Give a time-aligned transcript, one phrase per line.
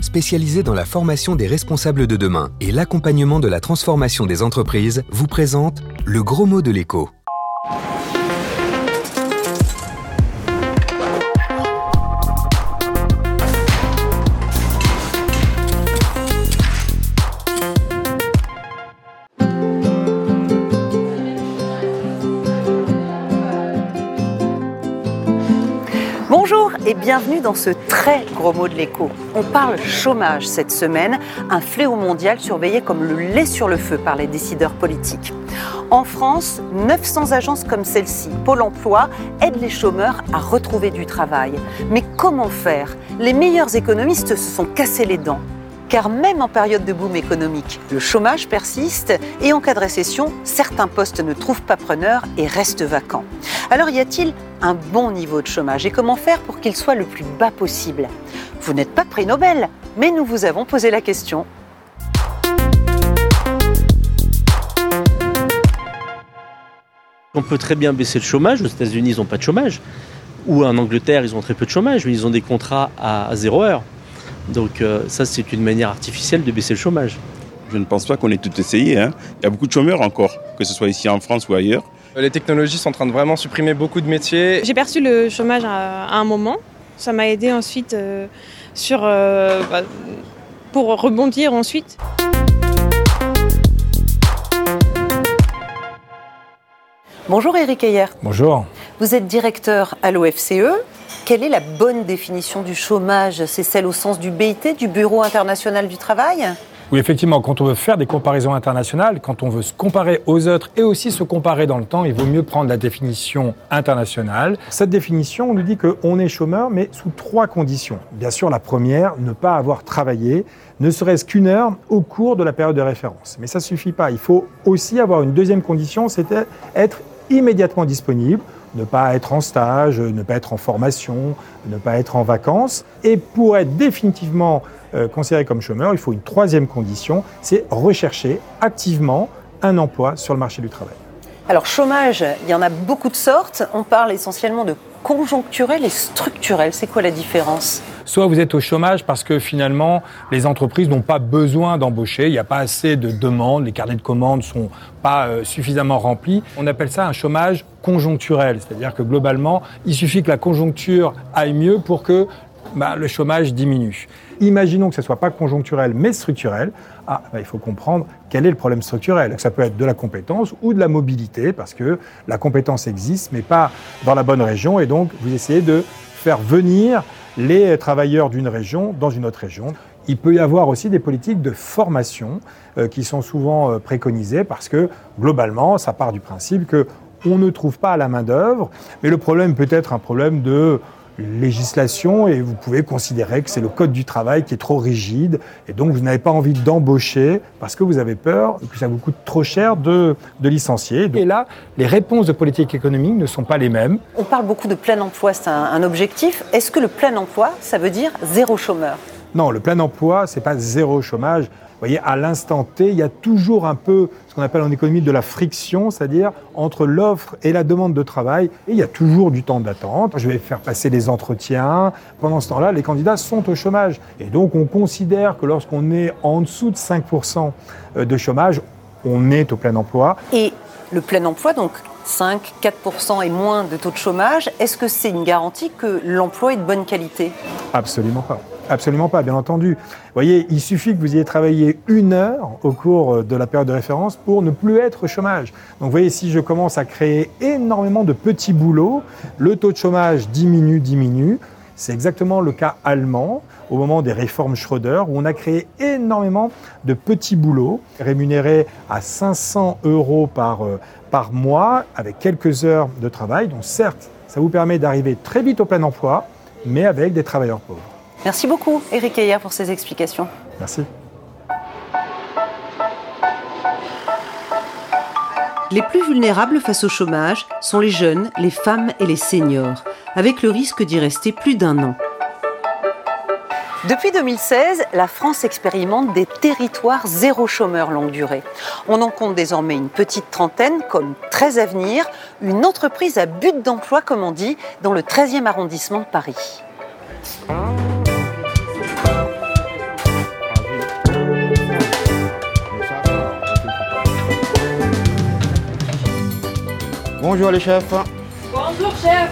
[0.00, 5.02] spécialisé dans la formation des responsables de demain et l'accompagnement de la transformation des entreprises,
[5.10, 7.10] vous présente le gros mot de l'écho.
[26.86, 29.10] Et bienvenue dans ce très gros mot de l'écho.
[29.34, 31.18] On parle chômage cette semaine,
[31.50, 35.32] un fléau mondial surveillé comme le lait sur le feu par les décideurs politiques.
[35.90, 39.08] En France, 900 agences comme celle-ci, Pôle Emploi,
[39.40, 41.52] aident les chômeurs à retrouver du travail.
[41.90, 42.96] Mais comment faire?
[43.18, 45.40] Les meilleurs économistes se sont cassés les dents
[45.88, 50.32] car même en période de boom économique, le chômage persiste et en cas de récession,
[50.42, 53.24] certains postes ne trouvent pas preneur et restent vacants.
[53.70, 57.04] Alors y a-t-il un bon niveau de chômage et comment faire pour qu'il soit le
[57.04, 58.08] plus bas possible
[58.60, 61.46] Vous n'êtes pas prix Nobel, mais nous vous avons posé la question.
[67.34, 68.62] On peut très bien baisser le chômage.
[68.62, 69.80] Aux États-Unis, ils n'ont pas de chômage.
[70.46, 73.30] Ou en Angleterre, ils ont très peu de chômage, mais ils ont des contrats à
[73.34, 73.82] zéro heure.
[74.48, 77.18] Donc euh, ça, c'est une manière artificielle de baisser le chômage.
[77.72, 78.98] Je ne pense pas qu'on ait tout essayé.
[78.98, 79.12] Hein.
[79.40, 81.82] Il y a beaucoup de chômeurs encore, que ce soit ici en France ou ailleurs.
[82.18, 84.62] Les technologies sont en train de vraiment supprimer beaucoup de métiers.
[84.64, 86.56] J'ai perçu le chômage à, un moment.
[86.96, 88.26] Ça m'a aidé ensuite euh,
[88.72, 89.82] sur, euh, bah,
[90.72, 91.98] pour rebondir ensuite.
[97.28, 98.06] Bonjour Eric Ayer.
[98.22, 98.64] Bonjour.
[98.98, 100.72] Vous êtes directeur à l'OFCE.
[101.26, 103.44] Quelle est la bonne définition du chômage?
[103.44, 106.48] C'est celle au sens du BIT, du Bureau international du travail?
[106.92, 110.46] Oui, effectivement, quand on veut faire des comparaisons internationales, quand on veut se comparer aux
[110.46, 114.56] autres et aussi se comparer dans le temps, il vaut mieux prendre la définition internationale.
[114.70, 117.98] Cette définition, on nous dit qu'on est chômeur, mais sous trois conditions.
[118.12, 120.44] Bien sûr, la première, ne pas avoir travaillé,
[120.78, 123.36] ne serait-ce qu'une heure au cours de la période de référence.
[123.40, 124.12] Mais ça ne suffit pas.
[124.12, 127.00] Il faut aussi avoir une deuxième condition, c'était être
[127.30, 128.40] immédiatement disponible
[128.76, 131.34] ne pas être en stage, ne pas être en formation,
[131.66, 132.84] ne pas être en vacances.
[133.02, 134.62] Et pour être définitivement
[134.94, 139.28] euh, considéré comme chômeur, il faut une troisième condition, c'est rechercher activement
[139.62, 140.94] un emploi sur le marché du travail.
[141.48, 143.62] Alors chômage, il y en a beaucoup de sortes.
[143.72, 144.74] On parle essentiellement de
[145.04, 146.72] conjoncturel et structurel.
[146.72, 147.84] C'est quoi la différence?
[148.04, 150.02] Soit vous êtes au chômage parce que finalement
[150.32, 153.94] les entreprises n'ont pas besoin d'embaucher, il n'y a pas assez de demandes, les carnets
[153.94, 154.70] de commandes ne sont
[155.02, 156.42] pas euh, suffisamment remplis.
[156.56, 161.52] On appelle ça un chômage conjoncturel, c'est-à-dire que globalement, il suffit que la conjoncture aille
[161.52, 162.26] mieux pour que
[162.74, 164.08] bah, le chômage diminue.
[164.40, 166.72] Imaginons que ce ne soit pas conjoncturel mais structurel.
[167.06, 169.34] Ah, bah, il faut comprendre quel est le problème structurel.
[169.38, 173.32] Ça peut être de la compétence ou de la mobilité, parce que la compétence existe,
[173.32, 173.70] mais pas
[174.04, 175.82] dans la bonne région, et donc vous essayez de
[176.14, 177.04] faire venir
[177.38, 179.74] les travailleurs d'une région dans une autre région.
[180.08, 182.40] Il peut y avoir aussi des politiques de formation
[182.78, 184.88] euh, qui sont souvent euh, préconisées parce que
[185.20, 186.86] globalement, ça part du principe que
[187.24, 188.70] on ne trouve pas la main-d'œuvre,
[189.02, 190.80] mais le problème peut être un problème de
[191.18, 195.40] législation et vous pouvez considérer que c'est le code du travail qui est trop rigide
[195.68, 198.98] et donc vous n'avez pas envie d'embaucher parce que vous avez peur que ça vous
[198.98, 201.10] coûte trop cher de, de licencier.
[201.14, 201.46] Et là,
[201.78, 203.98] les réponses de politique économique ne sont pas les mêmes.
[204.16, 206.44] On parle beaucoup de plein emploi, c'est un, un objectif.
[206.52, 208.98] Est-ce que le plein emploi, ça veut dire zéro chômeur?
[209.34, 211.46] Non, le plein emploi, c'est pas zéro chômage.
[211.76, 214.70] Vous voyez, à l'instant T, il y a toujours un peu ce qu'on appelle en
[214.70, 218.46] économie de la friction, c'est-à-dire entre l'offre et la demande de travail.
[218.66, 220.14] Et il y a toujours du temps d'attente.
[220.16, 221.92] Je vais faire passer les entretiens.
[222.18, 224.00] Pendant ce temps-là, les candidats sont au chômage.
[224.20, 227.52] Et donc, on considère que lorsqu'on est en dessous de 5%
[227.96, 228.62] de chômage,
[229.04, 230.16] on est au plein emploi.
[230.32, 230.54] Et
[230.92, 231.72] le plein emploi, donc
[232.04, 236.54] 5, 4% et moins de taux de chômage, est-ce que c'est une garantie que l'emploi
[236.54, 237.32] est de bonne qualité?
[237.74, 238.40] Absolument pas.
[238.68, 239.74] Absolument pas, bien entendu.
[239.74, 243.68] Vous voyez, il suffit que vous ayez travaillé une heure au cours de la période
[243.68, 245.52] de référence pour ne plus être au chômage.
[245.80, 249.02] Donc vous voyez, si je commence à créer énormément de petits boulots,
[249.38, 251.38] le taux de chômage diminue, diminue.
[251.76, 256.50] C'est exactement le cas allemand au moment des réformes Schröder où on a créé énormément
[256.84, 260.80] de petits boulots rémunérés à 500 euros par, euh,
[261.10, 263.48] par mois avec quelques heures de travail.
[263.48, 266.26] Donc certes, ça vous permet d'arriver très vite au plein emploi,
[266.64, 267.95] mais avec des travailleurs pauvres.
[268.26, 270.26] Merci beaucoup, Eric Ayer, pour ces explications.
[270.58, 270.82] Merci.
[275.70, 279.84] Les plus vulnérables face au chômage sont les jeunes, les femmes et les seniors,
[280.16, 281.94] avec le risque d'y rester plus d'un an.
[283.88, 288.42] Depuis 2016, la France expérimente des territoires zéro chômeur longue durée.
[288.88, 292.04] On en compte désormais une petite trentaine, comme 13 à venir,
[292.42, 296.34] une entreprise à but d'emploi, comme on dit, dans le 13e arrondissement de Paris.
[307.28, 307.92] Bonjour les chefs.
[308.52, 309.28] Bonjour chef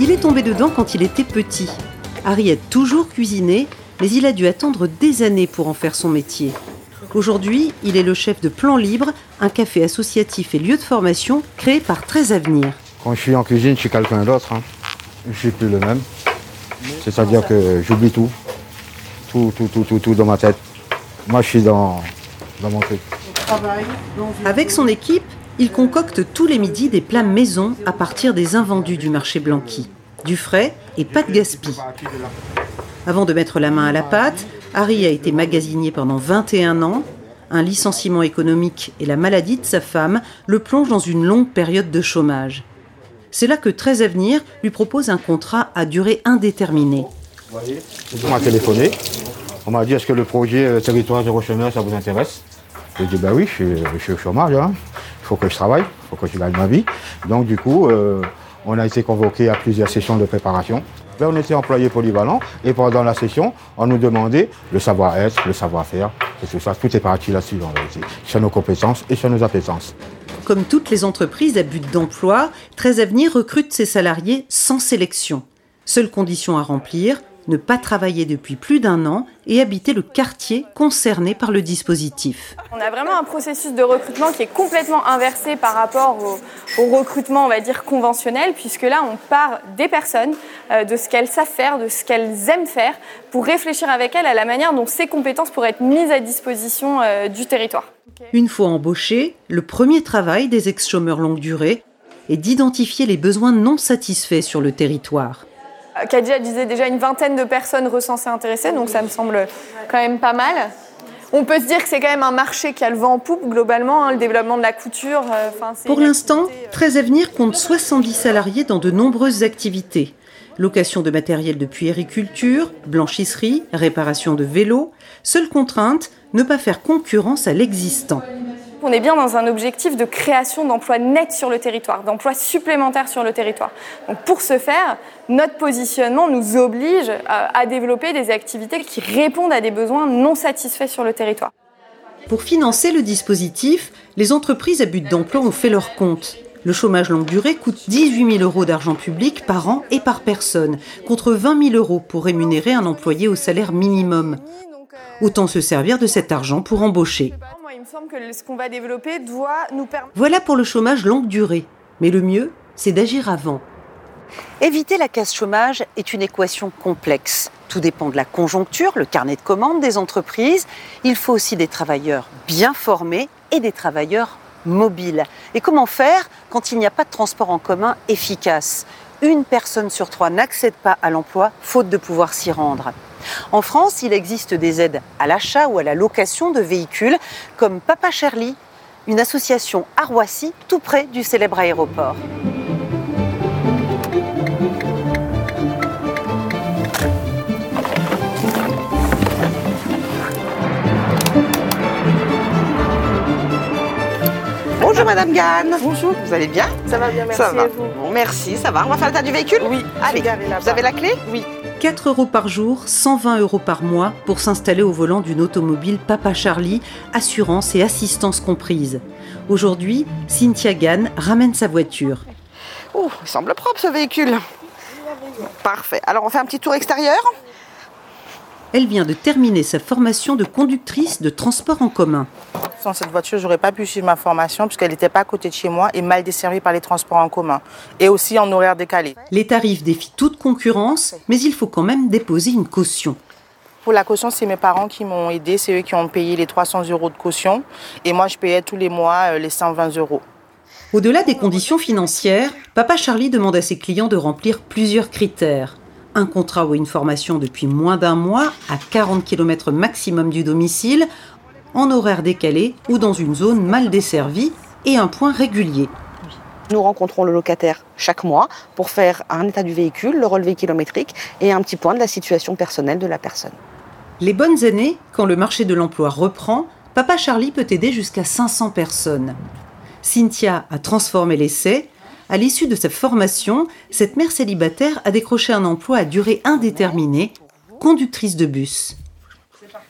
[0.00, 1.70] Il est tombé dedans quand il était petit.
[2.24, 3.68] Harry a toujours cuisiné,
[4.00, 6.50] mais il a dû attendre des années pour en faire son métier.
[7.14, 11.44] Aujourd'hui, il est le chef de Plan Libre, un café associatif et lieu de formation
[11.56, 12.72] créé par 13 Avenir.
[13.04, 14.52] Quand je suis en cuisine, je suis quelqu'un d'autre.
[14.52, 14.62] Hein.
[15.30, 16.00] Je suis plus le même.
[17.04, 18.28] C'est-à-dire que j'oublie tout.
[19.30, 20.56] Tout, tout, tout, tout, tout dans ma tête.
[21.28, 22.02] Moi, je suis dans,
[22.60, 22.98] dans mon truc.
[24.44, 25.22] Avec son équipe,
[25.60, 29.90] il concocte tous les midis des plats maison à partir des invendus du marché Blanqui.
[30.24, 31.76] Du frais et pas de gaspille.
[33.06, 37.02] Avant de mettre la main à la pâte, Harry a été magasinier pendant 21 ans.
[37.50, 41.90] Un licenciement économique et la maladie de sa femme le plongent dans une longue période
[41.90, 42.64] de chômage.
[43.30, 47.04] C'est là que 13 Avenir lui propose un contrat à durée indéterminée.
[47.52, 48.92] On m'a téléphoné.
[49.66, 52.40] On m'a dit est-ce que le projet euh, territoire zéro chômeur, ça vous intéresse?
[52.98, 54.54] J'ai dit bah oui, je suis, au chômage.
[54.54, 54.72] hein.
[55.30, 56.84] Faut que je travaille, il faut que je gagne ma vie.
[57.28, 58.20] Donc du coup, euh,
[58.66, 60.82] on a été convoqué à plusieurs sessions de préparation.
[61.20, 65.52] Là, on était employé polyvalent et pendant la session, on nous demandait le savoir-être, le
[65.52, 66.10] savoir-faire,
[66.42, 66.74] et tout ça.
[66.74, 67.60] Tout est parti là-dessus
[68.24, 69.94] sur nos compétences et sur nos appétences.
[70.44, 75.44] Comme toutes les entreprises à but d'emploi, 13 Avenir recrute ses salariés sans sélection.
[75.84, 80.64] Seule condition à remplir, ne pas travailler depuis plus d'un an et habiter le quartier
[80.74, 82.56] concerné par le dispositif.
[82.72, 86.96] On a vraiment un processus de recrutement qui est complètement inversé par rapport au, au
[86.96, 90.34] recrutement, on va dire, conventionnel, puisque là, on part des personnes,
[90.70, 92.94] euh, de ce qu'elles savent faire, de ce qu'elles aiment faire,
[93.30, 97.00] pour réfléchir avec elles à la manière dont ces compétences pourraient être mises à disposition
[97.02, 97.92] euh, du territoire.
[98.32, 101.82] Une fois embauchés, le premier travail des ex-chômeurs longue durée
[102.28, 105.46] est d'identifier les besoins non satisfaits sur le territoire.
[106.08, 109.46] Kadia disait déjà une vingtaine de personnes recensées intéressées, donc ça me semble
[109.90, 110.54] quand même pas mal.
[111.32, 113.18] On peut se dire que c'est quand même un marché qui a le vent en
[113.20, 115.22] poupe globalement, hein, le développement de la couture.
[115.32, 115.50] euh,
[115.86, 120.14] Pour l'instant, activité, euh, 13 Avenir compte 70 salariés dans de nombreuses activités.
[120.58, 124.90] Location de matériel de puériculture, blanchisserie, réparation de vélos.
[125.22, 128.22] Seule contrainte, ne pas faire concurrence à l'existant.
[128.82, 133.08] On est bien dans un objectif de création d'emplois nets sur le territoire, d'emplois supplémentaires
[133.08, 133.70] sur le territoire.
[134.08, 134.96] Donc pour ce faire,
[135.28, 140.34] notre positionnement nous oblige à, à développer des activités qui répondent à des besoins non
[140.34, 141.50] satisfaits sur le territoire.
[142.28, 146.36] Pour financer le dispositif, les entreprises à but d'emploi ont fait leur compte.
[146.64, 150.78] Le chômage longue durée coûte 18 000 euros d'argent public par an et par personne,
[151.06, 154.36] contre 20 000 euros pour rémunérer un employé au salaire minimum.
[155.20, 157.34] Autant se servir de cet argent pour embaucher.
[157.62, 160.12] Moi, il me semble que ce qu'on va développer doit nous permettre.
[160.14, 161.64] Voilà pour le chômage longue durée.
[162.00, 163.60] Mais le mieux, c'est d'agir avant.
[164.60, 167.50] Éviter la casse chômage est une équation complexe.
[167.68, 170.66] Tout dépend de la conjoncture, le carnet de commandes des entreprises.
[171.04, 175.24] Il faut aussi des travailleurs bien formés et des travailleurs mobiles.
[175.54, 178.86] Et comment faire quand il n'y a pas de transport en commun efficace?
[179.22, 182.92] Une personne sur trois n'accède pas à l'emploi faute de pouvoir s'y rendre.
[183.52, 187.16] En France, il existe des aides à l'achat ou à la location de véhicules
[187.56, 188.54] comme Papa Charlie,
[189.06, 192.16] une association à Roissy, tout près du célèbre aéroport.
[204.80, 205.76] Bonjour Madame Gann.
[205.82, 206.14] Bonjour.
[206.24, 206.66] Vous allez bien?
[206.86, 207.42] Ça va bien, merci.
[207.42, 207.64] Ça va.
[207.64, 208.84] et vous Bon, merci, ça va.
[208.86, 209.60] On va faire l'état du véhicule?
[209.68, 210.22] Oui, Allez,
[210.60, 211.12] vous avez la clé?
[211.30, 211.44] Oui.
[211.80, 216.34] 4 euros par jour, 120 euros par mois pour s'installer au volant d'une automobile Papa
[216.34, 216.82] Charlie,
[217.14, 219.00] assurance et assistance comprises.
[219.48, 222.18] Aujourd'hui, Cynthia Gann ramène sa voiture.
[222.94, 224.36] Ouh, il semble propre ce véhicule.
[225.64, 226.02] Parfait.
[226.06, 227.18] Alors on fait un petit tour extérieur.
[228.74, 232.26] Elle vient de terminer sa formation de conductrice de transport en commun.
[232.82, 235.54] Sans cette voiture, j'aurais pas pu suivre ma formation puisqu'elle n'était pas à côté de
[235.54, 237.60] chez moi et mal desservie par les transports en commun.
[237.98, 239.16] Et aussi en horaire décalé.
[239.30, 243.16] Les tarifs défient toute concurrence, mais il faut quand même déposer une caution.
[243.84, 245.58] Pour la caution, c'est mes parents qui m'ont aidé.
[245.58, 247.62] C'est eux qui ont payé les 300 euros de caution.
[248.06, 250.22] Et moi, je payais tous les mois euh, les 120 euros.
[250.94, 255.76] Au-delà des conditions financières, Papa Charlie demande à ses clients de remplir plusieurs critères.
[256.14, 261.06] Un contrat ou une formation depuis moins d'un mois, à 40 km maximum du domicile,
[261.74, 264.52] en horaire décalé ou dans une zone mal desservie,
[264.84, 265.88] et un point régulier.
[266.70, 271.14] Nous rencontrons le locataire chaque mois pour faire un état du véhicule, le relevé kilométrique
[271.40, 273.52] et un petit point de la situation personnelle de la personne.
[274.20, 278.70] Les bonnes années, quand le marché de l'emploi reprend, Papa Charlie peut aider jusqu'à 500
[278.70, 279.34] personnes.
[280.02, 281.88] Cynthia a transformé l'essai.
[282.28, 287.32] À l'issue de sa formation, cette mère célibataire a décroché un emploi à durée indéterminée,
[287.80, 288.96] conductrice de bus.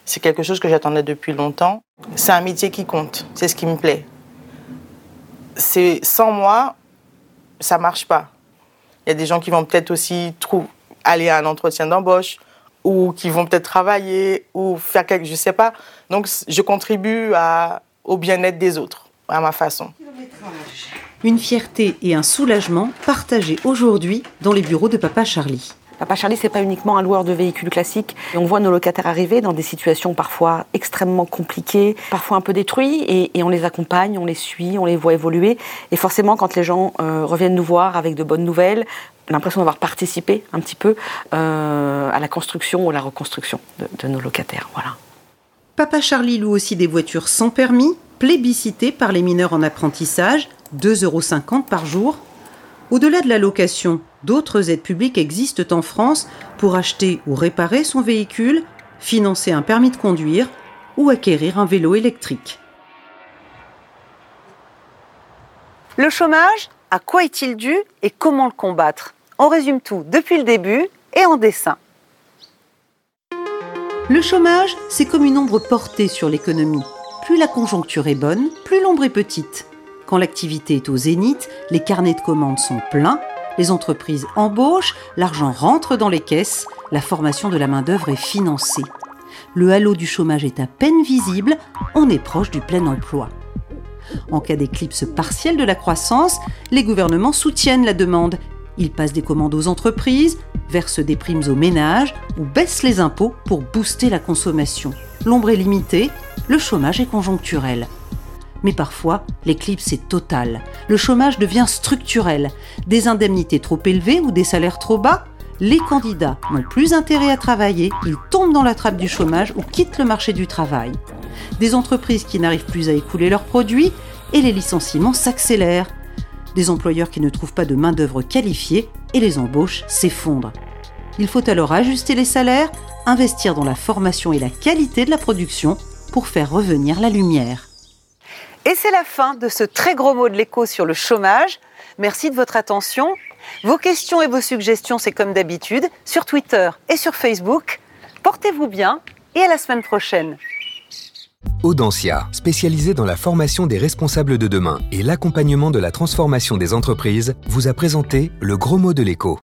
[0.04, 1.82] C'est quelque chose que j'attendais depuis longtemps.
[2.16, 3.26] C'est un métier qui compte.
[3.34, 4.04] C'est ce qui me plaît.
[5.56, 6.74] c'est sans moi,
[7.60, 8.30] ça marche pas.
[9.06, 10.34] Il y a des gens qui vont peut-être aussi
[11.04, 12.38] aller à un entretien d'embauche
[12.84, 15.72] ou qui vont peut-être travailler ou faire quelque, je sais pas.
[16.08, 17.32] Donc je contribue
[18.04, 19.92] au bien-être des autres à ma façon.
[21.22, 25.72] Une fierté et un soulagement partagés aujourd'hui dans les bureaux de Papa Charlie.
[26.00, 28.16] Papa Charlie, c'est pas uniquement un loueur de véhicules classiques.
[28.34, 33.04] On voit nos locataires arriver dans des situations parfois extrêmement compliquées, parfois un peu détruits,
[33.06, 35.58] et, on les accompagne, on les suit, on les voit évoluer.
[35.90, 38.86] Et forcément, quand les gens euh, reviennent nous voir avec de bonnes nouvelles,
[39.28, 40.96] l'impression d'avoir participé un petit peu
[41.34, 44.70] euh, à la construction ou à la reconstruction de, de nos locataires.
[44.72, 44.96] Voilà.
[45.76, 51.04] Papa Charlie loue aussi des voitures sans permis, plébiscitées par les mineurs en apprentissage, 2,50
[51.04, 52.16] euros par jour.
[52.90, 56.28] Au-delà de la location, d'autres aides publiques existent en France
[56.58, 58.64] pour acheter ou réparer son véhicule,
[58.98, 60.48] financer un permis de conduire
[60.96, 62.58] ou acquérir un vélo électrique.
[65.96, 69.14] Le chômage, à quoi est-il dû et comment le combattre?
[69.38, 71.76] On résume tout depuis le début et en dessin.
[74.08, 76.82] Le chômage, c'est comme une ombre portée sur l'économie.
[77.24, 79.66] Plus la conjoncture est bonne, plus l'ombre est petite.
[80.10, 83.20] Quand l'activité est au zénith, les carnets de commandes sont pleins,
[83.58, 88.82] les entreprises embauchent, l'argent rentre dans les caisses, la formation de la main-d'œuvre est financée.
[89.54, 91.56] Le halo du chômage est à peine visible,
[91.94, 93.28] on est proche du plein emploi.
[94.32, 96.40] En cas d'éclipse partielle de la croissance,
[96.72, 98.34] les gouvernements soutiennent la demande.
[98.78, 100.38] Ils passent des commandes aux entreprises,
[100.70, 104.92] versent des primes aux ménages ou baissent les impôts pour booster la consommation.
[105.24, 106.10] L'ombre est limitée,
[106.48, 107.86] le chômage est conjoncturel.
[108.62, 110.62] Mais parfois, l'éclipse est totale.
[110.88, 112.50] Le chômage devient structurel.
[112.86, 115.24] Des indemnités trop élevées ou des salaires trop bas?
[115.60, 119.62] Les candidats n'ont plus intérêt à travailler, ils tombent dans la trappe du chômage ou
[119.62, 120.92] quittent le marché du travail.
[121.58, 123.92] Des entreprises qui n'arrivent plus à écouler leurs produits
[124.32, 125.90] et les licenciements s'accélèrent.
[126.54, 130.52] Des employeurs qui ne trouvent pas de main-d'œuvre qualifiée et les embauches s'effondrent.
[131.18, 132.70] Il faut alors ajuster les salaires,
[133.04, 135.76] investir dans la formation et la qualité de la production
[136.12, 137.69] pour faire revenir la lumière.
[138.66, 141.60] Et c'est la fin de ce très gros mot de l'écho sur le chômage.
[141.98, 143.14] Merci de votre attention.
[143.64, 147.80] Vos questions et vos suggestions, c'est comme d'habitude, sur Twitter et sur Facebook.
[148.22, 149.00] Portez-vous bien
[149.34, 150.36] et à la semaine prochaine.
[151.62, 156.74] Audencia, spécialisée dans la formation des responsables de demain et l'accompagnement de la transformation des
[156.74, 159.38] entreprises, vous a présenté le gros mot de l'écho.